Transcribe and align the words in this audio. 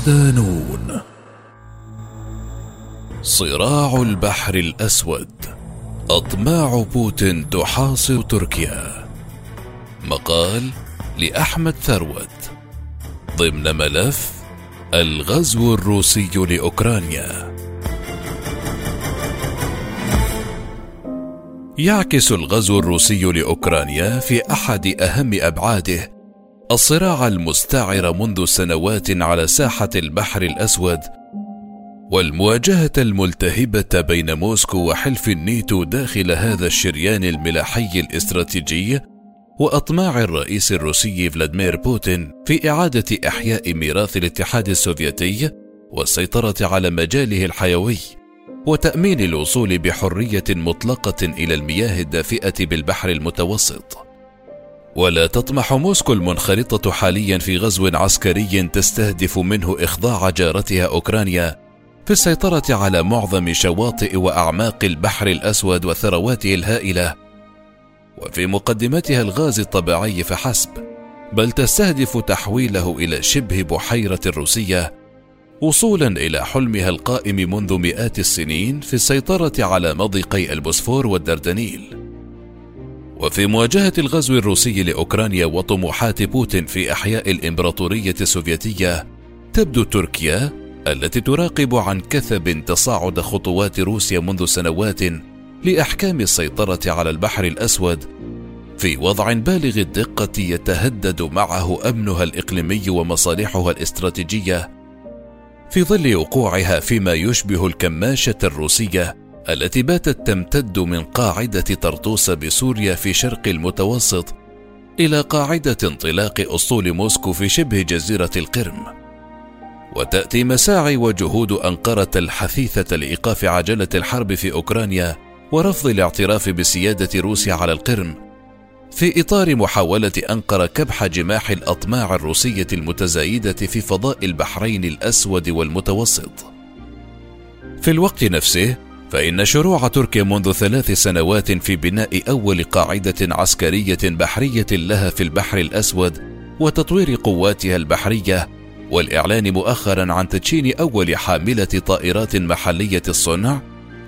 صدانون 0.00 1.00
صراع 3.22 4.02
البحر 4.02 4.54
الأسود. 4.54 5.30
أطماع 6.10 6.82
بوتين 6.82 7.50
تحاصر 7.50 8.22
تركيا. 8.22 9.08
مقال 10.04 10.70
لأحمد 11.18 11.74
ثروت. 11.74 12.50
ضمن 13.36 13.76
ملف 13.76 14.32
الغزو 14.94 15.74
الروسي 15.74 16.30
لأوكرانيا. 16.34 17.56
يعكس 21.78 22.32
الغزو 22.32 22.78
الروسي 22.78 23.24
لأوكرانيا 23.24 24.18
في 24.18 24.52
أحد 24.52 24.86
أهم 25.00 25.30
أبعاده 25.34 26.19
الصراع 26.70 27.28
المستعر 27.28 28.12
منذ 28.12 28.44
سنوات 28.44 29.10
على 29.10 29.46
ساحة 29.46 29.88
البحر 29.94 30.42
الأسود 30.42 30.98
والمواجهة 32.12 32.90
الملتهبة 32.98 34.00
بين 34.00 34.34
موسكو 34.34 34.78
وحلف 34.78 35.28
النيتو 35.28 35.84
داخل 35.84 36.32
هذا 36.32 36.66
الشريان 36.66 37.24
الملاحي 37.24 38.00
الاستراتيجي 38.00 39.00
وأطماع 39.60 40.20
الرئيس 40.20 40.72
الروسي 40.72 41.30
فلاديمير 41.30 41.76
بوتين 41.76 42.32
في 42.46 42.70
إعادة 42.70 43.18
إحياء 43.28 43.74
ميراث 43.74 44.16
الاتحاد 44.16 44.68
السوفيتي 44.68 45.50
والسيطرة 45.90 46.54
على 46.60 46.90
مجاله 46.90 47.44
الحيوي 47.44 47.98
وتأمين 48.66 49.20
الوصول 49.20 49.78
بحرية 49.78 50.44
مطلقة 50.50 51.26
إلى 51.26 51.54
المياه 51.54 52.00
الدافئة 52.00 52.66
بالبحر 52.66 53.08
المتوسط. 53.08 54.09
ولا 54.96 55.26
تطمح 55.26 55.72
موسكو 55.72 56.12
المنخرطة 56.12 56.90
حاليا 56.90 57.38
في 57.38 57.56
غزو 57.56 57.90
عسكري 57.94 58.62
تستهدف 58.62 59.38
منه 59.38 59.76
إخضاع 59.80 60.30
جارتها 60.30 60.86
أوكرانيا 60.86 61.58
في 62.06 62.10
السيطرة 62.10 62.62
على 62.70 63.02
معظم 63.02 63.52
شواطئ 63.52 64.16
وأعماق 64.16 64.84
البحر 64.84 65.26
الأسود 65.26 65.84
وثرواته 65.84 66.54
الهائلة. 66.54 67.14
وفي 68.18 68.46
مقدمتها 68.46 69.22
الغاز 69.22 69.60
الطبيعي 69.60 70.22
فحسب 70.22 70.70
بل 71.32 71.52
تستهدف 71.52 72.16
تحويله 72.16 72.96
إلى 72.98 73.22
شبه 73.22 73.62
بحيرة 73.62 74.20
روسية 74.26 74.94
وصولا 75.60 76.06
إلى 76.06 76.44
حلمها 76.44 76.88
القائم 76.88 77.36
منذ 77.36 77.78
مئات 77.78 78.18
السنين 78.18 78.80
في 78.80 78.94
السيطرة 78.94 79.52
على 79.58 79.94
مضيقي 79.94 80.52
البوسفور 80.52 81.06
والدردنيل. 81.06 81.99
وفي 83.20 83.46
مواجهة 83.46 83.92
الغزو 83.98 84.38
الروسي 84.38 84.82
لأوكرانيا 84.82 85.46
وطموحات 85.46 86.22
بوتين 86.22 86.66
في 86.66 86.92
أحياء 86.92 87.30
الإمبراطورية 87.30 88.14
السوفيتية 88.20 89.06
تبدو 89.52 89.82
تركيا 89.82 90.52
التي 90.86 91.20
تراقب 91.20 91.74
عن 91.74 92.00
كثب 92.00 92.64
تصاعد 92.64 93.20
خطوات 93.20 93.80
روسيا 93.80 94.20
منذ 94.20 94.44
سنوات 94.44 95.00
لأحكام 95.64 96.20
السيطرة 96.20 96.92
على 96.92 97.10
البحر 97.10 97.44
الأسود 97.44 98.04
في 98.78 98.96
وضع 98.96 99.32
بالغ 99.32 99.80
الدقة 99.80 100.40
يتهدد 100.40 101.22
معه 101.22 101.88
أمنها 101.88 102.22
الإقليمي 102.22 102.90
ومصالحها 102.90 103.70
الاستراتيجية 103.70 104.70
في 105.70 105.82
ظل 105.82 106.16
وقوعها 106.16 106.80
فيما 106.80 107.12
يشبه 107.12 107.66
الكماشة 107.66 108.38
الروسية. 108.44 109.29
التي 109.48 109.82
باتت 109.82 110.26
تمتد 110.26 110.78
من 110.78 111.02
قاعدة 111.02 111.60
طرطوس 111.60 112.30
بسوريا 112.30 112.94
في 112.94 113.12
شرق 113.12 113.48
المتوسط 113.48 114.34
إلى 115.00 115.20
قاعدة 115.20 115.76
انطلاق 115.84 116.34
اسطول 116.40 116.92
موسكو 116.92 117.32
في 117.32 117.48
شبه 117.48 117.82
جزيرة 117.82 118.30
القرم. 118.36 118.86
وتأتي 119.96 120.44
مساعي 120.44 120.96
وجهود 120.96 121.52
أنقرة 121.52 122.10
الحثيثة 122.16 122.96
لإيقاف 122.96 123.44
عجلة 123.44 123.88
الحرب 123.94 124.34
في 124.34 124.52
أوكرانيا 124.52 125.16
ورفض 125.52 125.86
الاعتراف 125.86 126.48
بسيادة 126.48 127.20
روسيا 127.20 127.54
على 127.54 127.72
القرم 127.72 128.30
في 128.90 129.20
إطار 129.20 129.56
محاولة 129.56 130.12
أنقرة 130.30 130.66
كبح 130.66 131.06
جماح 131.06 131.50
الأطماع 131.50 132.14
الروسية 132.14 132.66
المتزايدة 132.72 133.52
في 133.52 133.80
فضاء 133.80 134.24
البحرين 134.24 134.84
الأسود 134.84 135.50
والمتوسط. 135.50 136.30
في 137.82 137.90
الوقت 137.90 138.24
نفسه 138.24 138.76
فإن 139.10 139.44
شروع 139.44 139.88
تركيا 139.88 140.22
منذ 140.22 140.52
ثلاث 140.52 140.90
سنوات 140.90 141.52
في 141.52 141.76
بناء 141.76 142.22
أول 142.28 142.64
قاعدة 142.64 143.14
عسكرية 143.20 143.98
بحرية 144.04 144.66
لها 144.72 145.10
في 145.10 145.22
البحر 145.22 145.58
الأسود 145.58 146.18
وتطوير 146.60 147.16
قواتها 147.24 147.76
البحرية 147.76 148.48
والإعلان 148.90 149.52
مؤخرا 149.52 150.12
عن 150.12 150.28
تدشين 150.28 150.76
أول 150.76 151.16
حاملة 151.16 151.64
طائرات 151.64 152.36
محلية 152.36 153.02
الصنع 153.08 153.60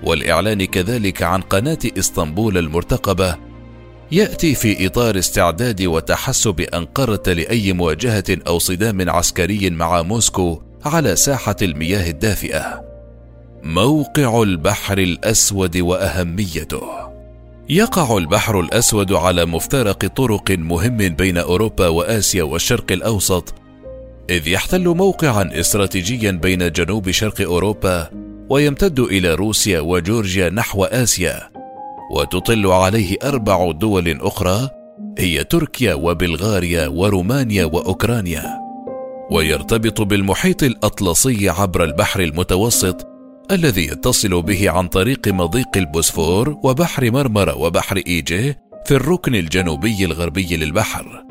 والإعلان 0.03 0.65
كذلك 0.65 1.23
عن 1.23 1.41
قناة 1.41 1.79
إسطنبول 1.97 2.57
المرتقبة. 2.57 3.35
يأتي 4.11 4.55
في 4.55 4.85
إطار 4.87 5.19
استعداد 5.19 5.81
وتحسب 5.83 6.61
أنقرة 6.61 7.33
لأي 7.33 7.73
مواجهة 7.73 8.23
أو 8.47 8.59
صدام 8.59 9.09
عسكري 9.09 9.69
مع 9.69 10.01
موسكو 10.01 10.61
على 10.85 11.15
ساحة 11.15 11.55
المياه 11.61 12.09
الدافئة. 12.09 12.92
موقع 13.63 14.43
البحر 14.43 14.97
الأسود 14.97 15.77
وأهميته. 15.77 16.81
يقع 17.69 18.17
البحر 18.17 18.59
الأسود 18.59 19.13
على 19.13 19.45
مفترق 19.45 20.07
طرق 20.07 20.51
مهم 20.51 20.97
بين 20.97 21.37
أوروبا 21.37 21.87
وآسيا 21.87 22.43
والشرق 22.43 22.91
الأوسط 22.91 23.53
إذ 24.29 24.47
يحتل 24.47 24.87
موقعا 24.87 25.49
استراتيجيا 25.53 26.31
بين 26.31 26.71
جنوب 26.71 27.11
شرق 27.11 27.41
أوروبا 27.41 28.09
ويمتد 28.49 28.99
إلى 28.99 29.35
روسيا 29.35 29.79
وجورجيا 29.79 30.49
نحو 30.49 30.83
آسيا 30.83 31.49
وتطل 32.11 32.67
عليه 32.67 33.17
أربع 33.23 33.71
دول 33.71 34.17
أخرى 34.21 34.69
هي 35.17 35.43
تركيا 35.43 35.93
وبلغاريا 35.93 36.87
ورومانيا 36.87 37.65
وأوكرانيا. 37.65 38.63
ويرتبط 39.31 40.01
بالمحيط 40.01 40.63
الأطلسي 40.63 41.49
عبر 41.49 41.83
البحر 41.83 42.19
المتوسط 42.19 43.12
الذي 43.51 43.87
يتصل 43.87 44.41
به 44.41 44.69
عن 44.69 44.87
طريق 44.87 45.27
مضيق 45.27 45.67
البوسفور 45.75 46.49
وبحر 46.63 47.11
مرمرة 47.11 47.57
وبحر 47.57 47.97
إيجي 48.07 48.55
في 48.85 48.91
الركن 48.91 49.35
الجنوبي 49.35 50.05
الغربي 50.05 50.57
للبحر. 50.57 51.23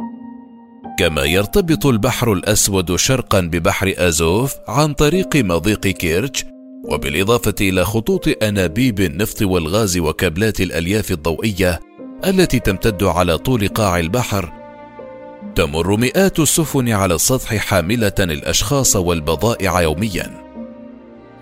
كما 0.99 1.25
يرتبط 1.25 1.87
البحر 1.87 2.33
الأسود 2.33 2.97
شرقا 2.97 3.41
ببحر 3.41 3.95
أزوف 3.99 4.55
عن 4.69 4.93
طريق 4.93 5.37
مضيق 5.37 5.81
كيرتش 5.81 6.45
وبالإضافة 6.85 7.55
إلى 7.61 7.85
خطوط 7.85 8.43
أنابيب 8.43 9.01
النفط 9.01 9.43
والغاز 9.43 9.99
وكابلات 9.99 10.61
الألياف 10.61 11.11
الضوئية 11.11 11.81
التي 12.25 12.59
تمتد 12.59 13.03
على 13.03 13.39
طول 13.39 13.69
قاع 13.69 13.99
البحر. 13.99 14.53
تمر 15.55 15.97
مئات 15.97 16.39
السفن 16.39 16.89
على 16.89 17.15
السطح 17.15 17.57
حاملة 17.57 18.13
الأشخاص 18.21 18.97
والبضائع 18.97 19.81
يوميا. 19.81 20.42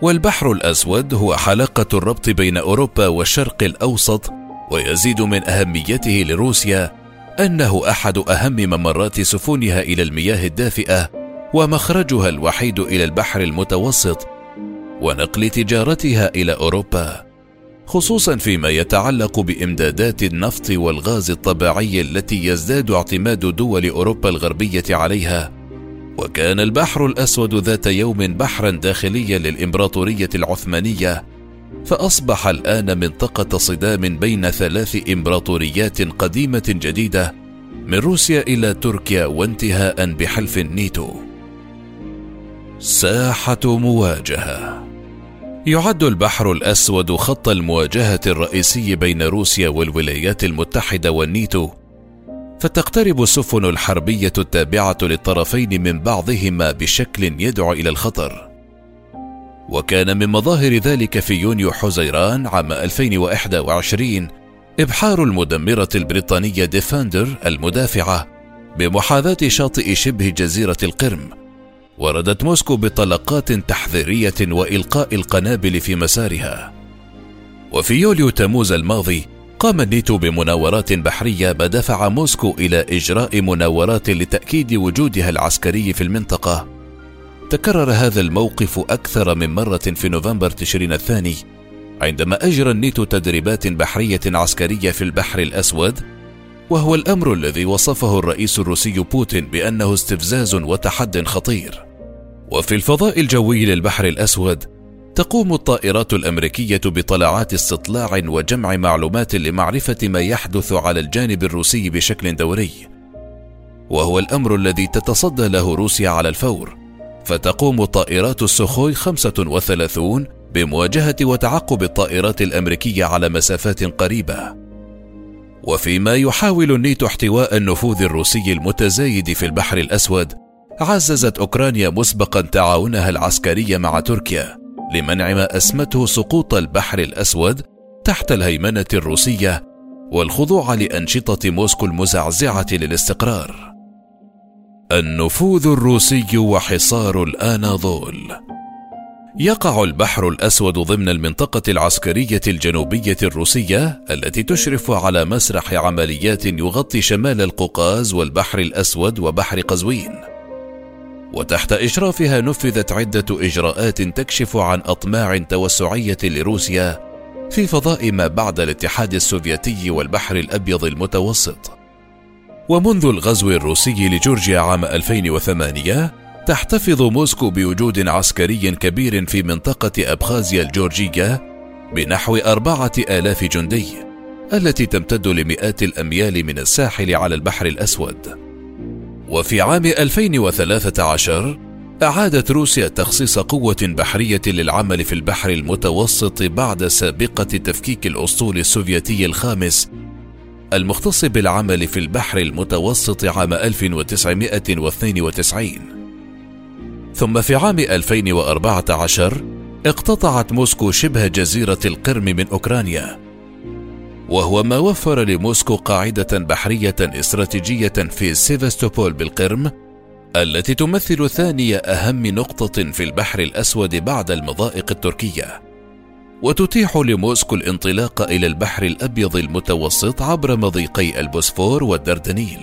والبحر 0.03 0.53
الأسود 0.53 1.15
هو 1.15 1.37
حلقة 1.37 1.99
الربط 1.99 2.31
بين 2.31 2.57
أوروبا 2.57 3.07
والشرق 3.07 3.63
الأوسط 3.63 4.31
ويزيد 4.71 5.21
من 5.21 5.49
أهميته 5.49 6.25
لروسيا 6.29 6.93
أنه 7.41 7.91
أحد 7.91 8.19
أهم 8.19 8.57
ممرات 8.57 9.21
سفنها 9.21 9.81
إلى 9.81 10.03
المياه 10.03 10.47
الدافئة 10.47 11.11
ومخرجها 11.55 12.29
الوحيد 12.29 12.81
إلى 12.81 13.05
البحر 13.05 13.41
المتوسط 13.41 14.29
ونقل 15.01 15.51
تجارتها 15.51 16.31
إلى 16.35 16.53
أوروبا 16.53 17.27
خصوصا 17.87 18.37
فيما 18.37 18.69
يتعلق 18.69 19.41
بإمدادات 19.41 20.23
النفط 20.23 20.71
والغاز 20.71 21.31
الطبيعي 21.31 22.01
التي 22.01 22.47
يزداد 22.47 22.91
اعتماد 22.91 23.57
دول 23.57 23.89
أوروبا 23.89 24.29
الغربية 24.29 24.85
عليها. 24.91 25.60
وكان 26.21 26.61
البحر 26.61 27.07
الأسود 27.07 27.55
ذات 27.55 27.87
يوم 27.87 28.17
بحرا 28.17 28.71
داخليا 28.71 29.39
للإمبراطورية 29.39 30.29
العثمانية 30.35 31.25
فأصبح 31.87 32.47
الآن 32.47 32.99
منطقة 32.99 33.59
صدام 33.59 34.19
بين 34.19 34.51
ثلاث 34.51 35.11
إمبراطوريات 35.11 36.03
قديمة 36.03 36.63
جديدة 36.69 37.35
من 37.87 37.99
روسيا 37.99 38.41
إلى 38.41 38.75
تركيا 38.75 39.27
وانتهاء 39.27 40.07
بحلف 40.13 40.59
النيتو 40.59 41.11
ساحة 42.79 43.61
مواجهة. 43.65 44.87
يعد 45.67 46.03
البحر 46.03 46.53
الأسود 46.53 47.17
خط 47.17 47.49
المواجهة 47.49 48.21
الرئيسي 48.27 48.97
بين 48.97 49.23
روسيا 49.23 49.69
والولايات 49.69 50.45
المتحدة 50.45 51.11
والنيتو 51.13 51.71
فتقترب 52.61 53.23
السفن 53.23 53.65
الحربية 53.65 54.33
التابعة 54.39 54.97
للطرفين 55.03 55.83
من 55.83 56.01
بعضهما 56.01 56.73
بشكل 56.73 57.25
يدعو 57.25 57.73
إلى 57.73 57.89
الخطر. 57.89 58.51
وكان 59.69 60.17
من 60.17 60.29
مظاهر 60.29 60.73
ذلك 60.73 61.19
في 61.19 61.35
يونيو 61.35 61.73
حزيران 61.73 62.47
عام 62.47 62.73
2021 62.73 64.29
إبحار 64.81 65.23
المدمرة 65.23 65.89
البريطانية 65.95 66.65
ديفاندر 66.65 67.29
المدافعة 67.47 68.27
بمحاذاة 68.79 69.37
شاطئ 69.49 69.95
شبه 69.95 70.29
جزيرة 70.29 70.77
القرم 70.83 71.31
وردت 71.99 72.45
موسكو 72.45 72.77
بطلقات 72.77 73.53
تحذيرية 73.53 74.35
وإلقاء 74.41 75.15
القنابل 75.15 75.81
في 75.81 75.95
مسارها. 75.95 76.73
وفي 77.73 77.95
يوليو 77.95 78.31
تموز 78.31 78.73
الماضي 78.73 79.27
قام 79.61 79.81
النيتو 79.81 80.19
بمناورات 80.19 80.93
بحرية 80.93 81.57
ما 81.59 81.67
دفع 81.67 82.09
موسكو 82.09 82.55
إلى 82.59 82.87
إجراء 82.91 83.41
مناورات 83.41 84.11
لتأكيد 84.11 84.75
وجودها 84.75 85.29
العسكري 85.29 85.93
في 85.93 86.01
المنطقة. 86.01 86.69
تكرر 87.51 87.93
هذا 87.93 88.21
الموقف 88.21 88.79
أكثر 88.79 89.35
من 89.35 89.51
مرة 89.55 89.79
في 89.79 90.09
نوفمبر 90.09 90.51
تشرين 90.51 90.93
الثاني 90.93 91.35
عندما 92.01 92.47
أجرى 92.47 92.71
النيتو 92.71 93.05
تدريبات 93.05 93.67
بحرية 93.67 94.21
عسكرية 94.27 94.91
في 94.91 95.05
البحر 95.05 95.39
الأسود 95.39 96.01
وهو 96.71 96.95
الأمر 96.95 97.33
الذي 97.33 97.65
وصفه 97.65 98.19
الرئيس 98.19 98.59
الروسي 98.59 98.93
بوتين 98.93 99.47
بأنه 99.47 99.95
استفزاز 99.95 100.55
وتحد 100.55 101.27
خطير. 101.27 101.85
وفي 102.53 102.75
الفضاء 102.75 103.21
الجوي 103.21 103.65
للبحر 103.65 104.05
الأسود 104.05 104.65
تقوم 105.21 105.53
الطائرات 105.53 106.13
الأمريكية 106.13 106.81
بطلعات 106.85 107.55
استطلاع 107.55 108.21
وجمع 108.27 108.77
معلومات 108.77 109.35
لمعرفة 109.35 109.97
ما 110.03 110.21
يحدث 110.21 110.73
على 110.73 111.01
الجانب 111.01 111.45
الروسي 111.45 111.91
بشكل 111.91 112.37
دوري. 112.37 112.71
وهو 113.91 114.19
الأمر 114.19 114.55
الذي 114.55 114.87
تتصدى 114.87 115.49
له 115.49 115.75
روسيا 115.75 116.11
على 116.11 116.29
الفور. 116.29 116.77
فتقوم 117.25 117.85
طائرات 117.85 118.43
السخوي 118.43 118.95
35 118.95 120.27
بمواجهة 120.55 121.17
وتعقب 121.23 121.83
الطائرات 121.83 122.43
الأمريكية 122.43 123.05
على 123.05 123.29
مسافات 123.29 123.85
قريبة. 123.85 124.57
وفيما 125.65 126.15
يحاول 126.15 126.73
النيتو 126.73 127.07
احتواء 127.07 127.57
النفوذ 127.57 128.03
الروسي 128.03 128.53
المتزايد 128.53 129.33
في 129.33 129.47
البحر 129.47 129.79
الأسود 129.79 130.33
عززت 130.81 131.39
أوكرانيا 131.39 131.91
مسبقا 131.91 132.41
تعاونها 132.41 133.09
العسكري 133.09 133.79
مع 133.79 134.01
تركيا. 134.01 134.60
لمنع 134.91 135.35
ما 135.35 135.57
أسمته 135.57 136.07
سقوط 136.07 136.55
البحر 136.55 136.99
الأسود 136.99 137.63
تحت 138.05 138.33
الهيمنة 138.33 138.87
الروسية 138.95 139.65
والخضوع 140.13 140.75
لأنشطة 140.75 141.51
موسكو 141.51 141.87
المزعزعة 141.87 142.67
للاستقرار. 142.73 143.73
النفوذ 144.93 145.67
الروسي 145.67 146.39
وحصار 146.39 147.23
الآناضول. 147.23 148.37
يقع 149.39 149.83
البحر 149.83 150.29
الأسود 150.29 150.75
ضمن 150.79 151.09
المنطقة 151.09 151.63
العسكرية 151.69 152.41
الجنوبية 152.47 153.17
الروسية 153.23 154.05
التي 154.11 154.43
تشرف 154.43 154.91
على 154.91 155.25
مسرح 155.25 155.75
عمليات 155.75 156.47
يغطي 156.47 157.01
شمال 157.01 157.41
القوقاز 157.41 158.15
والبحر 158.15 158.59
الأسود 158.59 159.19
وبحر 159.19 159.61
قزوين. 159.61 160.30
وتحت 161.33 161.73
إشرافها 161.73 162.41
نفذت 162.41 162.93
عدة 162.93 163.25
إجراءات 163.31 164.03
تكشف 164.03 164.57
عن 164.57 164.83
أطماع 164.85 165.39
توسعية 165.39 166.19
لروسيا 166.25 167.11
في 167.51 167.67
فضاء 167.67 168.13
ما 168.13 168.27
بعد 168.27 168.61
الاتحاد 168.61 169.15
السوفيتي 169.15 169.91
والبحر 169.91 170.37
الأبيض 170.37 170.85
المتوسط. 170.85 171.71
ومنذ 172.69 173.07
الغزو 173.07 173.51
الروسي 173.51 174.09
لجورجيا 174.09 174.61
عام 174.61 174.85
2008 174.85 176.15
تحتفظ 176.47 177.03
موسكو 177.03 177.51
بوجود 177.51 178.09
عسكري 178.09 178.71
كبير 178.71 179.27
في 179.27 179.43
منطقة 179.43 180.13
أبخازيا 180.13 180.63
الجورجية 180.63 181.43
بنحو 181.95 182.37
أربعة 182.37 182.93
آلاف 182.99 183.45
جندي 183.45 183.87
التي 184.53 184.87
تمتد 184.87 185.29
لمئات 185.29 185.83
الأميال 185.83 186.47
من 186.47 186.59
الساحل 186.59 187.15
على 187.15 187.35
البحر 187.35 187.67
الأسود. 187.67 188.50
وفي 189.31 189.61
عام 189.61 189.87
2013 189.87 191.59
أعادت 192.03 192.51
روسيا 192.51 192.89
تخصيص 192.89 193.39
قوة 193.39 193.77
بحرية 193.83 194.41
للعمل 194.47 195.05
في 195.05 195.13
البحر 195.13 195.51
المتوسط 195.51 196.43
بعد 196.43 196.87
سابقة 196.87 197.45
تفكيك 197.45 198.07
الأسطول 198.07 198.59
السوفيتي 198.59 199.27
الخامس 199.27 199.91
المختص 200.73 201.25
بالعمل 201.25 201.87
في 201.87 202.01
البحر 202.01 202.39
المتوسط 202.39 203.25
عام 203.25 203.53
1992 203.53 205.71
ثم 207.15 207.41
في 207.41 207.55
عام 207.55 207.79
2014 207.79 209.45
اقتطعت 209.87 210.53
موسكو 210.53 210.91
شبه 210.91 211.27
جزيرة 211.27 211.79
القرم 211.85 212.25
من 212.25 212.49
أوكرانيا. 212.49 213.30
وهو 214.31 214.63
ما 214.63 214.79
وفر 214.79 215.25
لموسكو 215.25 215.77
قاعدة 215.77 216.39
بحرية 216.39 216.97
استراتيجية 217.01 217.93
في 218.11 218.35
سيفاستوبول 218.35 219.13
بالقرم 219.13 219.71
التي 220.37 220.75
تمثل 220.75 221.31
ثاني 221.31 221.77
أهم 221.77 222.27
نقطة 222.27 222.91
في 222.93 223.05
البحر 223.05 223.39
الأسود 223.39 224.05
بعد 224.05 224.31
المضائق 224.31 224.87
التركية. 224.91 225.63
وتتيح 226.43 226.97
لموسكو 226.97 227.55
الانطلاق 227.55 228.23
إلى 228.23 228.47
البحر 228.47 228.83
الأبيض 228.83 229.37
المتوسط 229.37 230.23
عبر 230.23 230.57
مضيقي 230.57 231.21
البوسفور 231.21 231.85
والدردنيل. 231.85 232.61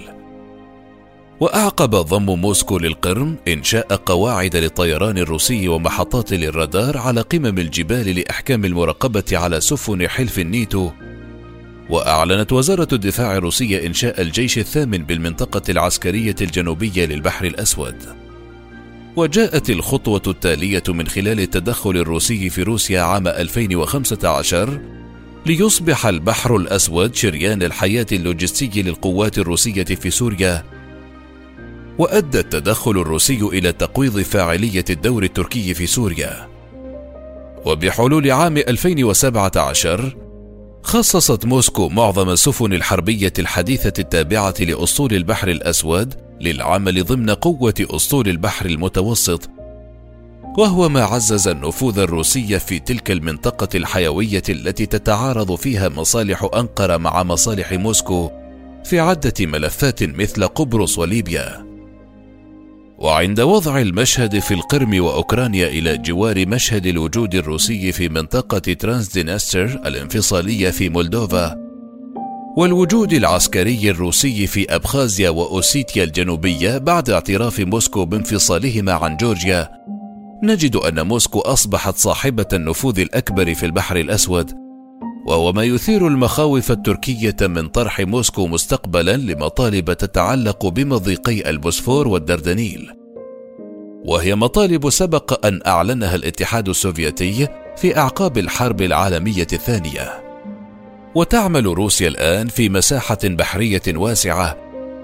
وأعقب 1.39 1.89
ضم 1.89 2.25
موسكو 2.25 2.77
للقرم 2.77 3.35
إنشاء 3.47 3.95
قواعد 3.95 4.55
للطيران 4.55 5.17
الروسي 5.17 5.67
ومحطات 5.67 6.33
للرادار 6.33 6.97
على 6.97 7.21
قمم 7.21 7.57
الجبال 7.57 8.15
لإحكام 8.15 8.65
المراقبة 8.65 9.23
على 9.31 9.61
سفن 9.61 10.07
حلف 10.07 10.39
النيتو 10.39 10.89
وأعلنت 11.89 12.53
وزارة 12.53 12.87
الدفاع 12.93 13.37
الروسية 13.37 13.87
إنشاء 13.87 14.21
الجيش 14.21 14.57
الثامن 14.57 14.97
بالمنطقة 14.97 15.61
العسكرية 15.69 16.35
الجنوبية 16.41 17.05
للبحر 17.05 17.45
الأسود. 17.45 17.95
وجاءت 19.15 19.69
الخطوة 19.69 20.21
التالية 20.27 20.83
من 20.87 21.07
خلال 21.07 21.39
التدخل 21.39 21.97
الروسي 21.97 22.49
في 22.49 22.63
روسيا 22.63 23.01
عام 23.01 23.27
2015 23.27 24.79
ليصبح 25.45 26.05
البحر 26.05 26.55
الأسود 26.55 27.15
شريان 27.15 27.63
الحياة 27.63 28.05
اللوجستي 28.11 28.81
للقوات 28.81 29.37
الروسية 29.37 29.83
في 29.83 30.09
سوريا. 30.09 30.63
وأدى 31.97 32.39
التدخل 32.39 32.91
الروسي 32.91 33.39
إلى 33.41 33.71
تقويض 33.71 34.19
فاعلية 34.19 34.85
الدور 34.89 35.23
التركي 35.23 35.73
في 35.73 35.87
سوريا. 35.87 36.47
وبحلول 37.65 38.31
عام 38.31 38.57
2017 38.57 40.26
خصصت 40.83 41.45
موسكو 41.45 41.89
معظم 41.89 42.29
السفن 42.29 42.73
الحربية 42.73 43.33
الحديثة 43.39 43.93
التابعة 43.99 44.53
لأسطول 44.59 45.13
البحر 45.13 45.47
الأسود 45.47 46.13
للعمل 46.41 47.03
ضمن 47.03 47.29
قوة 47.29 47.73
أسطول 47.81 48.27
البحر 48.27 48.65
المتوسط، 48.65 49.49
وهو 50.57 50.89
ما 50.89 51.03
عزز 51.03 51.47
النفوذ 51.47 51.99
الروسي 51.99 52.59
في 52.59 52.79
تلك 52.79 53.11
المنطقة 53.11 53.77
الحيوية 53.77 54.43
التي 54.49 54.85
تتعارض 54.85 55.55
فيها 55.55 55.89
مصالح 55.89 56.49
أنقرة 56.55 56.97
مع 56.97 57.23
مصالح 57.23 57.73
موسكو 57.73 58.31
في 58.83 58.99
عدة 58.99 59.33
ملفات 59.39 60.03
مثل 60.03 60.47
قبرص 60.47 60.97
وليبيا. 60.97 61.66
وعند 62.97 63.39
وضع 63.39 63.81
المشهد 63.81 64.39
في 64.39 64.53
القرم 64.53 65.03
وأوكرانيا 65.03 65.67
إلى 65.67 65.97
جوار 65.97 66.47
مشهد 66.47 66.85
الوجود 66.85 67.35
الروسي 67.35 67.91
في 67.91 68.09
منطقة 68.09 68.59
ترانسدنيستر 68.59 69.65
الانفصالية 69.65 70.69
في 70.69 70.89
مولدوفا 70.89 71.67
والوجود 72.57 73.13
العسكري 73.13 73.89
الروسي 73.89 74.47
في 74.47 74.75
أبخازيا 74.75 75.29
وأوسيتيا 75.29 76.03
الجنوبية 76.03 76.77
بعد 76.77 77.09
اعتراف 77.09 77.59
موسكو 77.59 78.05
بانفصالهما 78.05 78.91
عن 78.91 79.17
جورجيا. 79.17 79.69
نجد 80.43 80.75
أن 80.75 81.07
موسكو 81.07 81.39
أصبحت 81.39 81.95
صاحبة 81.97 82.47
النفوذ 82.53 82.99
الأكبر 82.99 83.53
في 83.53 83.65
البحر 83.65 83.95
الأسود. 83.97 84.66
وهو 85.27 85.53
ما 85.53 85.63
يثير 85.63 86.07
المخاوف 86.07 86.71
التركية 86.71 87.35
من 87.41 87.67
طرح 87.67 87.99
موسكو 87.99 88.47
مستقبلا 88.47 89.17
لمطالب 89.17 89.93
تتعلق 89.93 90.67
بمضيقي 90.67 91.49
البوسفور 91.49 92.07
والدردنيل. 92.07 92.91
وهي 94.05 94.35
مطالب 94.35 94.89
سبق 94.89 95.45
أن 95.45 95.61
أعلنها 95.67 96.15
الاتحاد 96.15 96.69
السوفيتي 96.69 97.47
في 97.77 97.97
أعقاب 97.97 98.37
الحرب 98.37 98.81
العالمية 98.81 99.47
الثانية. 99.53 100.23
وتعمل 101.15 101.65
روسيا 101.65 102.07
الآن 102.07 102.47
في 102.47 102.69
مساحة 102.69 103.19
بحرية 103.23 103.81
واسعة 103.87 104.57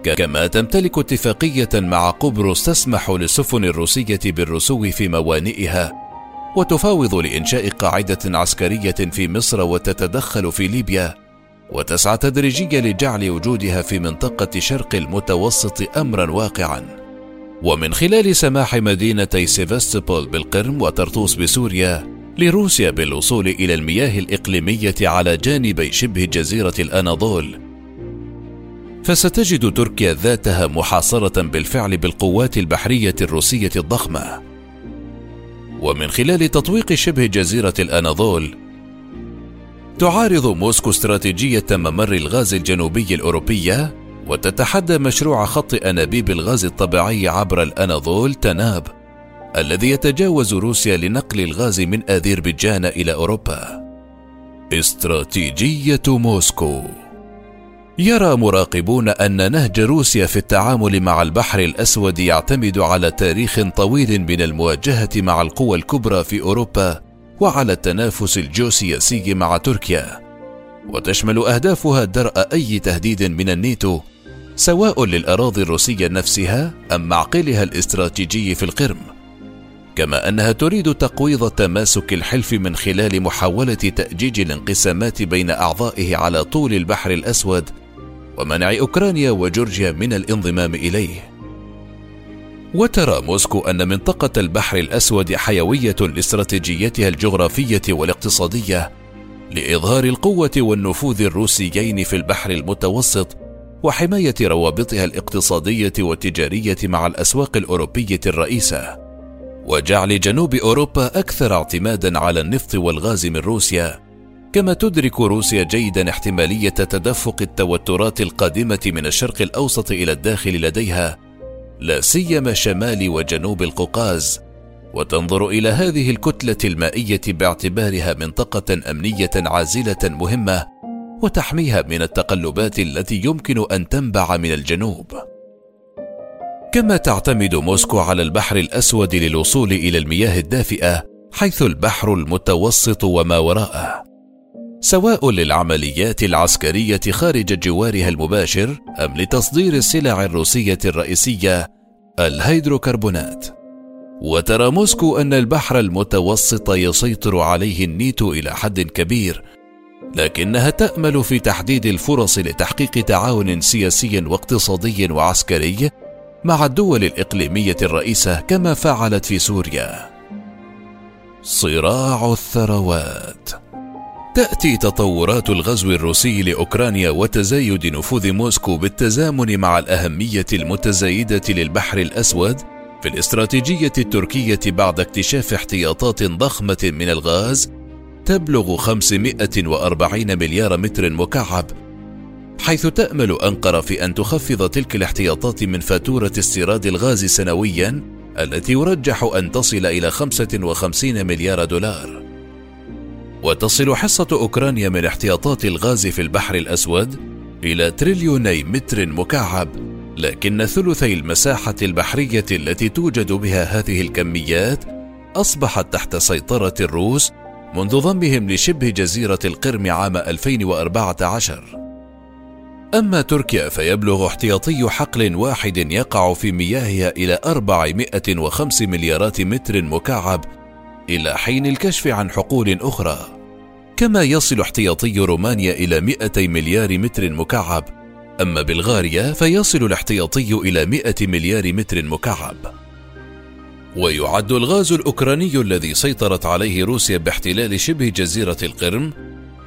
كما 0.04 0.48
تمتلك 0.48 0.98
اتفاقية 0.98 1.70
مع 1.74 2.10
قبرص 2.10 2.66
تسمح 2.66 3.10
للسفن 3.10 3.66
الروسية 3.66 4.20
بالرسو 4.26 4.92
في 4.92 5.08
موانئها 5.08 6.03
وتفاوض 6.56 7.16
لإنشاء 7.16 7.70
قاعدة 7.70 8.40
عسكرية 8.40 8.96
في 9.12 9.28
مصر 9.28 9.62
وتتدخل 9.62 10.52
في 10.52 10.68
ليبيا 10.68 11.16
وتسعى 11.72 12.18
تدريجيا 12.18 12.82
لجعل 12.82 13.30
وجودها 13.30 13.82
في 13.82 14.00
منطقة 14.00 14.60
شرق 14.60 14.96
المتوسط 14.96 15.98
أمرا 15.98 16.32
واقعا. 16.32 17.04
ومن 17.64 17.94
خلال 17.94 18.36
سماح 18.36 18.76
مدينتي 18.76 19.46
سيفاستوبول 19.46 20.30
بالقرم 20.30 20.82
وطرطوس 20.82 21.36
بسوريا 21.36 22.14
لروسيا 22.38 22.92
بالوصول 22.92 23.48
إلى 23.48 23.74
المياه 23.74 24.20
الإقليمية 24.20 24.96
على 25.02 25.38
جانبي 25.38 25.92
شبه 25.92 26.26
جزيرة 26.26 26.74
الأناضول. 26.80 27.60
فستجد 29.04 29.74
تركيا 29.74 30.14
ذاتها 30.14 30.68
محاصرة 30.68 31.42
بالفعل 31.42 31.98
بالقوات 31.98 32.58
البحرية 32.58 33.16
الروسية 33.22 33.72
الضخمة. 33.76 34.53
ومن 35.84 36.10
خلال 36.10 36.52
تطويق 36.52 36.94
شبه 36.94 37.26
جزيرة 37.26 37.74
الأناضول 37.80 38.58
تعارض 40.00 40.48
موسكو 40.48 40.90
استراتيجية 40.90 41.66
ممر 41.72 42.14
الغاز 42.14 42.54
الجنوبي 42.54 43.16
الأوروبية 43.16 43.96
وتتحدى 44.28 44.98
مشروع 44.98 45.46
خط 45.46 45.74
أنابيب 45.74 46.30
الغاز 46.30 46.66
الطبيعي 46.66 47.28
عبر 47.28 47.64
الأناضول 47.64 48.34
تناب 48.34 48.88
الذي 49.58 49.90
يتجاوز 49.90 50.54
روسيا 50.54 50.98
لنقل 50.98 51.40
الغاز 51.40 51.82
من 51.82 52.10
اذربيجان 52.10 52.86
إلى 52.86 53.14
أوروبا. 53.14 53.84
استراتيجية 54.74 56.02
موسكو 56.08 56.84
يرى 58.00 58.36
مراقبون 58.36 59.10
أن 59.10 59.52
نهج 59.52 59.80
روسيا 59.80 60.26
في 60.26 60.38
التعامل 60.38 61.00
مع 61.00 61.22
البحر 61.22 61.60
الأسود 61.60 62.20
يعتمد 62.20 62.80
على 62.80 63.12
تاريخ 63.12 63.62
طويل 63.62 64.22
من 64.22 64.42
المواجهة 64.42 65.10
مع 65.16 65.42
القوى 65.42 65.78
الكبرى 65.78 66.24
في 66.24 66.42
أوروبا 66.42 67.02
وعلى 67.40 67.74
التنافس 67.74 68.38
الجيوسياسي 68.38 69.34
مع 69.34 69.58
تركيا. 69.58 70.20
وتشمل 70.90 71.38
أهدافها 71.38 72.06
درء 72.06 72.40
أي 72.54 72.80
تهديد 72.80 73.24
من 73.24 73.50
النيتو 73.50 74.00
سواء 74.56 75.06
للأراضي 75.06 75.62
الروسية 75.62 76.08
نفسها 76.08 76.74
أم 76.92 77.02
معقلها 77.08 77.64
الاستراتيجي 77.64 78.56
في 78.56 78.64
القرم. 78.64 79.00
كما 79.96 80.30
أنها 80.30 80.52
تريد 80.52 80.94
تقويض 80.94 81.50
تماسك 81.50 82.14
الحلف 82.14 82.54
من 82.54 82.76
خلال 82.76 83.22
محاولة 83.22 83.74
تأجيج 83.74 84.40
الانقسامات 84.40 85.22
بين 85.22 85.50
أعضائه 85.50 86.16
على 86.18 86.44
طول 86.44 86.74
البحر 86.74 87.12
الأسود 87.12 87.70
ومنع 88.38 88.78
أوكرانيا 88.80 89.32
وجورجيا 89.32 89.92
من 89.92 90.14
الانضمام 90.14 90.76
إليه. 90.76 91.34
وترى 92.76 93.22
موسكو 93.22 93.60
أن 93.60 93.88
منطقة 93.88 94.40
البحر 94.40 94.78
الأسود 94.78 95.36
حيوية 95.36 95.96
لاستراتيجيتها 96.02 97.08
الجغرافية 97.08 97.82
والاقتصادية 97.90 98.92
لإظهار 99.52 100.04
القوة 100.04 100.52
والنفوذ 100.58 101.22
الروسيين 101.22 102.04
في 102.04 102.16
البحر 102.16 102.52
المتوسط 102.52 103.38
وحماية 103.84 104.36
روابطها 104.42 105.06
الاقتصادية 105.06 105.94
والتجارية 106.00 106.78
مع 106.84 107.08
الأسواق 107.08 107.58
الأوروبية 107.58 108.20
الرئيسة. 108.26 109.04
وجعل 109.66 110.20
جنوب 110.20 110.56
أوروبا 110.56 111.20
أكثر 111.20 111.54
اعتمادا 111.54 112.20
على 112.20 112.42
النفط 112.42 112.76
والغاز 112.76 113.26
من 113.26 113.38
روسيا 113.38 114.00
كما 114.54 114.74
تدرك 114.74 115.20
روسيا 115.20 115.64
جيدا 115.64 116.10
احتمالية 116.10 116.70
تدفق 116.70 117.36
التوترات 117.42 118.22
القادمة 118.22 118.80
من 118.86 119.06
الشرق 119.06 119.42
الأوسط 119.42 119.92
إلى 119.92 120.12
الداخل 120.12 120.52
لديها 120.52 121.18
لا 121.80 122.02
سيما 122.02 122.54
شمال 122.54 123.10
وجنوب 123.10 123.62
القوقاز 123.62 124.42
وتنظر 124.94 125.48
إلى 125.48 125.70
هذه 125.70 126.10
الكتلة 126.10 126.58
المائية 126.66 127.22
باعتبارها 127.28 128.14
منطقة 128.14 128.92
أمنية 128.92 129.30
عازلة 129.36 129.98
مهمة 130.04 130.68
وتحميها 131.22 131.82
من 131.82 132.02
التقلبات 132.02 132.80
التي 132.80 133.22
يمكن 133.26 133.66
أن 133.72 133.90
تنبع 133.90 134.38
من 134.38 134.54
الجنوب. 134.54 135.12
كما 136.74 136.98
تعتمد 136.98 137.56
موسكو 137.56 138.00
على 138.00 138.22
البحر 138.22 138.58
الأسود 138.58 139.16
للوصول 139.16 139.72
إلى 139.72 139.98
المياه 139.98 140.40
الدافئة 140.40 141.04
حيث 141.32 141.62
البحر 141.62 142.14
المتوسط 142.14 143.04
وما 143.04 143.38
وراءه. 143.38 144.13
سواء 144.84 145.32
للعمليات 145.32 146.24
العسكرية 146.24 147.00
خارج 147.12 147.60
جوارها 147.60 148.10
المباشر 148.10 148.78
أم 149.00 149.18
لتصدير 149.18 149.74
السلع 149.74 150.26
الروسية 150.26 150.78
الرئيسية 150.86 151.68
الهيدروكربونات. 152.20 153.48
وترى 154.22 154.72
موسكو 154.72 155.18
أن 155.18 155.34
البحر 155.34 155.80
المتوسط 155.80 156.70
يسيطر 156.70 157.40
عليه 157.40 157.86
النيتو 157.86 158.32
إلى 158.32 158.52
حد 158.52 158.80
كبير 158.80 159.44
لكنها 160.16 160.70
تأمل 160.70 161.24
في 161.24 161.40
تحديد 161.40 161.86
الفرص 161.86 162.40
لتحقيق 162.40 162.92
تعاون 162.92 163.62
سياسي 163.62 164.20
واقتصادي 164.20 165.12
وعسكري 165.12 165.90
مع 166.44 166.66
الدول 166.66 167.04
الإقليمية 167.04 167.78
الرئيسة 167.82 168.42
كما 168.42 168.74
فعلت 168.74 169.26
في 169.26 169.40
سوريا. 169.40 170.10
صراع 171.42 172.32
الثروات. 172.32 173.50
تأتي 174.36 174.78
تطورات 174.78 175.50
الغزو 175.50 175.92
الروسي 175.92 176.42
لأوكرانيا 176.42 177.10
وتزايد 177.10 177.88
نفوذ 177.88 178.32
موسكو 178.32 178.78
بالتزامن 178.78 179.60
مع 179.60 179.80
الأهمية 179.80 180.46
المتزايدة 180.54 181.42
للبحر 181.50 181.98
الأسود 181.98 182.60
في 183.02 183.10
الاستراتيجية 183.10 183.92
التركية 183.98 184.60
بعد 184.66 185.00
اكتشاف 185.00 185.54
احتياطات 185.54 186.24
ضخمة 186.24 186.78
من 186.84 187.10
الغاز 187.10 187.72
تبلغ 188.26 188.78
540 188.78 190.38
مليار 190.38 190.78
متر 190.78 191.10
مكعب 191.10 191.66
حيث 192.62 192.88
تأمل 192.88 193.32
أنقرة 193.32 193.82
في 193.82 194.06
أن 194.06 194.14
تخفض 194.14 194.70
تلك 194.70 194.96
الاحتياطات 194.96 195.64
من 195.64 195.80
فاتورة 195.80 196.32
استيراد 196.40 196.86
الغاز 196.86 197.26
سنويا 197.26 198.02
التي 198.40 198.72
يرجح 198.72 199.24
أن 199.36 199.52
تصل 199.52 199.86
إلى 199.86 200.12
55 200.12 201.26
مليار 201.26 201.66
دولار. 201.66 202.23
وتصل 203.44 203.96
حصة 203.96 204.28
أوكرانيا 204.32 204.90
من 204.90 205.06
احتياطات 205.06 205.66
الغاز 205.66 206.08
في 206.08 206.22
البحر 206.22 206.56
الأسود 206.56 207.20
إلى 207.64 207.92
تريليوني 207.92 208.64
متر 208.64 209.06
مكعب، 209.06 209.68
لكن 210.18 210.66
ثلثي 210.66 211.14
المساحة 211.14 211.76
البحرية 211.82 212.46
التي 212.52 212.90
توجد 212.90 213.32
بها 213.32 213.64
هذه 213.64 214.02
الكميات 214.02 214.84
أصبحت 215.36 215.94
تحت 215.94 216.16
سيطرة 216.16 216.74
الروس 216.80 217.32
منذ 217.76 218.00
ضمهم 218.00 218.50
لشبه 218.50 218.90
جزيرة 218.90 219.40
القرم 219.46 219.92
عام 219.92 220.18
2014 220.18 221.64
أما 222.96 223.22
تركيا 223.22 223.70
فيبلغ 223.70 224.28
احتياطي 224.28 224.90
حقل 224.90 225.36
واحد 225.36 225.78
يقع 225.78 226.34
في 226.34 226.52
مياهها 226.52 227.10
إلى 227.10 227.40
405 227.46 228.86
مليارات 228.86 229.42
متر 229.42 229.82
مكعب 229.82 230.46
إلى 231.10 231.38
حين 231.38 231.66
الكشف 231.66 232.08
عن 232.08 232.32
حقول 232.32 232.78
أخرى. 232.82 233.33
كما 233.98 234.24
يصل 234.24 234.62
احتياطي 234.62 235.20
رومانيا 235.20 235.74
إلى 235.74 236.02
200 236.02 236.48
مليار 236.48 236.98
متر 236.98 237.30
مكعب 237.30 237.86
أما 238.42 238.62
بلغاريا 238.62 239.34
فيصل 239.34 239.86
الاحتياطي 239.86 240.54
إلى 240.54 240.86
100 240.86 241.16
مليار 241.22 241.74
متر 241.74 242.04
مكعب 242.06 242.56
ويعد 243.96 244.52
الغاز 244.52 244.94
الأوكراني 244.94 245.56
الذي 245.56 245.94
سيطرت 245.94 246.46
عليه 246.46 246.86
روسيا 246.86 247.18
باحتلال 247.18 247.80
شبه 247.80 248.10
جزيرة 248.10 248.58
القرم 248.64 249.14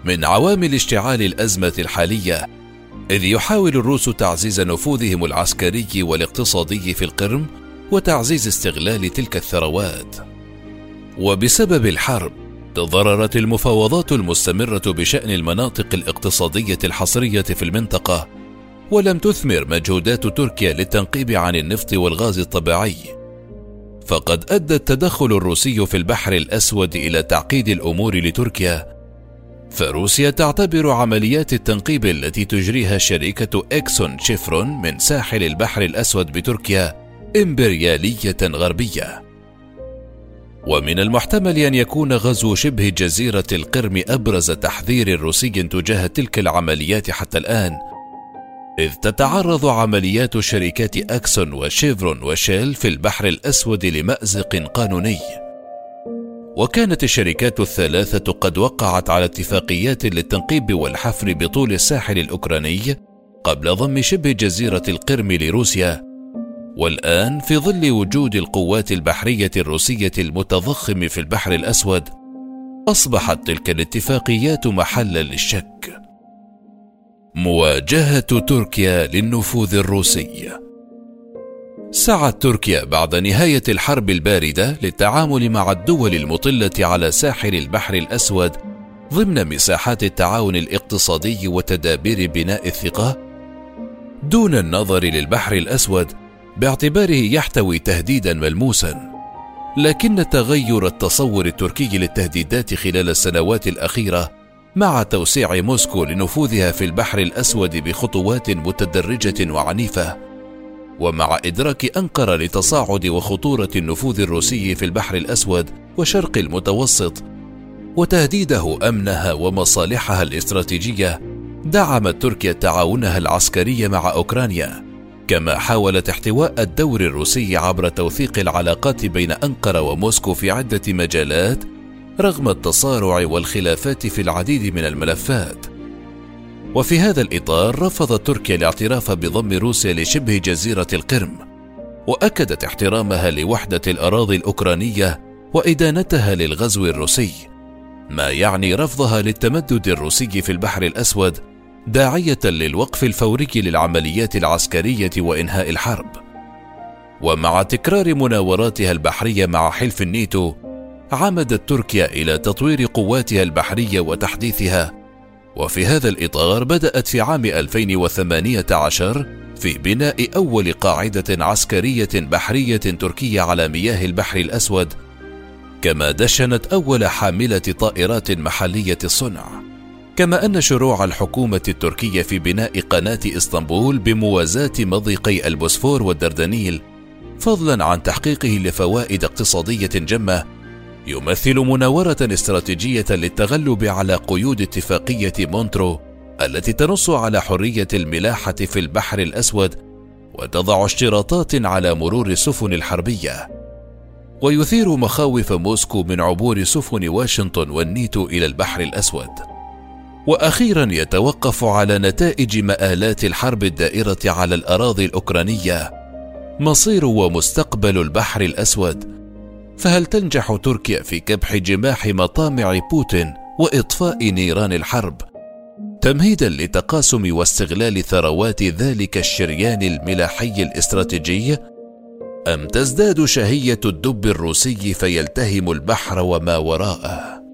من 0.05 0.25
عوامل 0.25 0.75
اشتعال 0.75 1.23
الأزمة 1.23 1.73
الحالية 1.79 2.47
إذ 3.11 3.25
يحاول 3.25 3.77
الروس 3.77 4.05
تعزيز 4.05 4.61
نفوذهم 4.61 5.25
العسكري 5.25 6.03
والاقتصادي 6.03 6.95
في 6.95 7.05
القرم 7.05 7.47
وتعزيز 7.91 8.47
استغلال 8.47 9.13
تلك 9.13 9.37
الثروات. 9.37 10.17
وبسبب 11.19 11.87
الحرب 11.87 12.46
تضررت 12.77 13.37
المفاوضات 13.37 14.13
المستمرة 14.13 14.83
بشأن 14.87 15.31
المناطق 15.31 15.87
الاقتصادية 15.95 16.79
الحصرية 16.85 17.43
في 17.43 17.63
المنطقة، 17.63 18.29
ولم 18.91 19.19
تثمر 19.19 19.69
مجهودات 19.69 20.27
تركيا 20.27 20.73
للتنقيب 20.73 21.31
عن 21.31 21.57
النفط 21.57 21.93
والغاز 21.93 22.39
الطبيعي. 22.39 22.95
فقد 24.07 24.45
أدى 24.51 24.75
التدخل 24.75 25.27
الروسي 25.27 25.87
في 25.87 25.97
البحر 25.97 26.33
الأسود 26.33 26.97
إلى 26.97 27.23
تعقيد 27.23 27.69
الأمور 27.69 28.17
لتركيا 28.17 28.97
فروسيا 29.71 30.31
تعتبر 30.31 30.91
عمليات 30.91 31.53
التنقيب 31.53 32.05
التي 32.07 32.45
تجريها 32.45 32.99
شركة 32.99 33.63
إكسون 33.73 34.19
شيفرون 34.19 34.69
من 34.69 34.99
ساحل 34.99 35.43
البحر 35.43 35.83
الأسود 35.83 36.33
بتركيا 36.33 36.95
إمبريالية 37.37 38.37
غربية. 38.43 39.26
ومن 40.67 40.99
المحتمل 40.99 41.59
أن 41.59 41.75
يكون 41.75 42.13
غزو 42.13 42.55
شبه 42.55 42.89
جزيرة 42.89 43.45
القرم 43.53 44.03
أبرز 44.09 44.51
تحذير 44.51 45.21
روسي 45.21 45.49
تجاه 45.49 46.07
تلك 46.07 46.39
العمليات 46.39 47.11
حتى 47.11 47.39
الآن، 47.39 47.73
إذ 48.79 48.95
تتعرض 48.95 49.67
عمليات 49.67 50.39
شركات 50.39 50.97
أكسون 50.97 51.53
وشيفرون 51.53 52.23
وشيل 52.23 52.75
في 52.75 52.89
البحر 52.89 53.27
الأسود 53.27 53.87
لمأزق 53.87 54.57
قانوني. 54.57 55.19
وكانت 56.57 57.05
الشركات 57.05 57.61
الثلاثة 57.61 58.33
قد 58.33 58.59
وقعت 58.59 59.11
على 59.11 59.25
اتفاقيات 59.25 60.05
للتنقيب 60.05 60.75
والحفر 60.75 61.33
بطول 61.33 61.73
الساحل 61.73 62.19
الأوكراني 62.19 62.97
قبل 63.45 63.77
ضم 63.77 64.03
شبه 64.03 64.33
جزيرة 64.33 64.83
القرم 64.89 65.33
لروسيا 65.33 66.06
والآن 66.77 67.41
في 67.41 67.57
ظل 67.57 67.91
وجود 67.91 68.37
القوات 68.37 68.93
البحرية 68.93 69.51
الروسية 69.57 70.13
المتضخم 70.19 71.09
في 71.09 71.21
البحر 71.21 71.53
الأسود 71.53 72.09
أصبحت 72.89 73.47
تلك 73.47 73.71
الاتفاقيات 73.71 74.67
محلا 74.67 75.23
للشك. 75.23 76.03
مواجهة 77.35 78.21
تركيا 78.21 79.07
للنفوذ 79.07 79.75
الروسي. 79.75 80.51
سعت 81.91 82.43
تركيا 82.43 82.85
بعد 82.85 83.15
نهاية 83.15 83.63
الحرب 83.69 84.11
الباردة 84.11 84.77
للتعامل 84.83 85.51
مع 85.51 85.73
الدول 85.73 86.15
المطلة 86.15 86.71
على 86.81 87.11
ساحل 87.11 87.55
البحر 87.55 87.95
الأسود 87.95 88.53
ضمن 89.15 89.49
مساحات 89.49 90.03
التعاون 90.03 90.57
الاقتصادي 90.57 91.49
وتدابير 91.49 92.31
بناء 92.31 92.67
الثقة 92.69 93.19
دون 94.23 94.55
النظر 94.55 95.05
للبحر 95.05 95.55
الأسود 95.55 96.26
باعتباره 96.57 97.15
يحتوي 97.15 97.79
تهديدا 97.79 98.35
ملموسا. 98.35 99.17
لكن 99.77 100.25
تغير 100.31 100.87
التصور 100.87 101.47
التركي 101.47 101.99
للتهديدات 101.99 102.75
خلال 102.75 103.09
السنوات 103.09 103.69
الأخيرة 103.69 104.31
مع 104.77 105.03
توسيع 105.03 105.61
موسكو 105.61 106.05
لنفوذها 106.05 106.73
في 106.73 106.85
البحر 106.85 107.19
الأسود 107.19 107.77
بخطوات 107.77 108.51
متدرجة 108.51 109.53
وعنيفة 109.53 110.17
ومع 111.01 111.39
إدراك 111.45 111.97
أنقرة 111.97 112.37
لتصاعد 112.37 113.07
وخطورة 113.07 113.71
النفوذ 113.77 114.21
الروسي 114.21 114.75
في 114.75 114.85
البحر 114.85 115.17
الأسود 115.17 115.71
وشرق 115.97 116.39
المتوسط 116.39 117.25
وتهديده 117.97 118.79
أمنها 118.89 119.33
ومصالحها 119.33 120.23
الاستراتيجية 120.23 121.21
دعمت 121.65 122.23
تركيا 122.23 122.53
تعاونها 122.53 123.19
العسكري 123.19 123.89
مع 123.89 124.13
أوكرانيا. 124.13 124.86
كما 125.29 125.59
حاولت 125.59 126.09
احتواء 126.09 126.55
الدور 126.59 127.01
الروسي 127.01 127.57
عبر 127.57 127.89
توثيق 127.89 128.39
العلاقات 128.39 129.07
بين 129.07 129.33
أنقرة 129.33 129.81
وموسكو 129.81 130.35
في 130.35 130.51
عدة 130.51 130.81
مجالات 130.89 131.65
رغم 132.21 132.49
التصارع 132.49 133.27
والخلافات 133.27 134.07
في 134.07 134.23
العديد 134.23 134.75
من 134.75 134.85
الملفات. 134.85 135.67
وفي 136.75 136.99
هذا 137.01 137.21
الإطار 137.21 137.83
رفضت 137.83 138.27
تركيا 138.27 138.55
الاعتراف 138.55 139.11
بضم 139.11 139.53
روسيا 139.53 139.93
لشبه 139.93 140.39
جزيرة 140.39 140.87
القرم 140.93 141.39
وأكدت 142.07 142.65
احترامها 142.65 143.31
لوحدة 143.31 143.81
الأراضي 143.87 144.37
الأوكرانية 144.37 145.21
وإدانتها 145.55 146.35
للغزو 146.35 146.87
الروسي 146.87 147.33
ما 148.11 148.31
يعني 148.31 148.75
رفضها 148.75 149.23
للتمدد 149.23 149.89
الروسي 149.89 150.43
في 150.43 150.53
البحر 150.53 150.83
الأسود 150.83 151.39
داعية 151.87 152.39
للوقف 152.45 153.05
الفوري 153.05 153.49
للعمليات 153.55 154.37
العسكرية 154.37 155.11
وإنهاء 155.19 155.71
الحرب. 155.71 156.07
ومع 157.21 157.63
تكرار 157.63 158.15
مناوراتها 158.15 158.93
البحرية 158.93 159.47
مع 159.47 159.71
حلف 159.71 160.03
النيتو 160.03 160.55
عمدت 161.13 161.69
تركيا 161.69 162.07
إلى 162.07 162.39
تطوير 162.39 162.87
قواتها 162.95 163.43
البحرية 163.43 164.01
وتحديثها. 164.01 164.93
وفي 165.57 165.87
هذا 165.87 166.09
الإطار 166.09 166.65
بدأت 166.65 167.09
في 167.09 167.21
عام 167.21 167.45
2018 167.45 169.27
في 169.57 169.79
بناء 169.79 170.37
أول 170.37 170.73
قاعدة 170.73 171.45
عسكرية 171.45 172.09
بحرية 172.15 172.77
تركية 172.77 173.41
على 173.41 173.69
مياه 173.69 174.05
البحر 174.05 174.39
الأسود 174.39 174.93
كما 175.83 176.11
دشنت 176.11 176.67
أول 176.67 177.07
حاملة 177.07 177.59
طائرات 177.59 178.31
محلية 178.31 178.99
الصنع 179.05 179.66
كما 180.17 180.45
أن 180.45 180.61
شروع 180.61 181.05
الحكومة 181.05 181.63
التركية 181.69 182.23
في 182.23 182.39
بناء 182.39 182.81
قناة 182.81 183.19
إسطنبول 183.27 183.99
بموازاة 183.99 184.73
مضيقي 184.79 185.47
البوسفور 185.47 186.03
والدردنيل 186.03 186.83
فضلا 187.41 187.85
عن 187.85 188.03
تحقيقه 188.03 188.49
لفوائد 188.49 189.25
اقتصادية 189.25 189.87
جمة 189.87 190.45
يمثل 191.07 191.55
مناورة 191.55 192.17
استراتيجية 192.23 193.05
للتغلب 193.11 193.85
على 193.85 194.15
قيود 194.15 194.61
اتفاقية 194.61 195.33
مونترو 195.39 196.01
التي 196.41 196.73
تنص 196.73 197.11
على 197.11 197.41
حرية 197.41 197.89
الملاحة 197.95 198.53
في 198.53 198.79
البحر 198.79 199.19
الأسود 199.19 199.75
وتضع 200.35 200.85
اشتراطات 200.85 201.67
على 201.67 201.95
مرور 201.95 202.27
السفن 202.27 202.73
الحربية. 202.73 203.49
ويثير 204.43 204.97
مخاوف 204.97 205.53
موسكو 205.53 206.03
من 206.03 206.21
عبور 206.21 206.65
سفن 206.65 207.09
واشنطن 207.09 207.71
والنيتو 207.71 208.27
إلى 208.27 208.47
البحر 208.47 208.81
الأسود. 208.81 209.56
وأخيرا 210.27 210.89
يتوقف 210.91 211.65
على 211.65 211.99
نتائج 211.99 212.59
مآلات 212.59 213.25
الحرب 213.25 213.65
الدائرة 213.65 214.19
على 214.25 214.55
الأراضي 214.55 215.05
الأوكرانية 215.05 215.93
مصير 216.61 217.05
ومستقبل 217.05 217.99
البحر 217.99 218.41
الأسود. 218.41 219.17
فهل 219.79 220.07
تنجح 220.07 220.57
تركيا 220.57 221.03
في 221.03 221.21
كبح 221.21 221.57
جماح 221.57 222.07
مطامع 222.07 222.81
بوتين 222.91 223.35
وإطفاء 223.59 224.31
نيران 224.31 224.73
الحرب؟ 224.73 225.21
تمهيدا 226.01 226.49
لتقاسم 226.49 227.37
واستغلال 227.37 228.03
ثروات 228.03 228.63
ذلك 228.63 229.19
الشريان 229.19 229.83
الملاحي 229.83 230.63
الاستراتيجي؟ 230.63 231.57
أم 232.49 232.67
تزداد 232.67 233.25
شهية 233.25 233.81
الدب 233.85 234.27
الروسي 234.27 234.95
فيلتهم 234.95 235.71
البحر 235.71 236.19
وما 236.19 236.57
وراءه؟ 236.57 237.46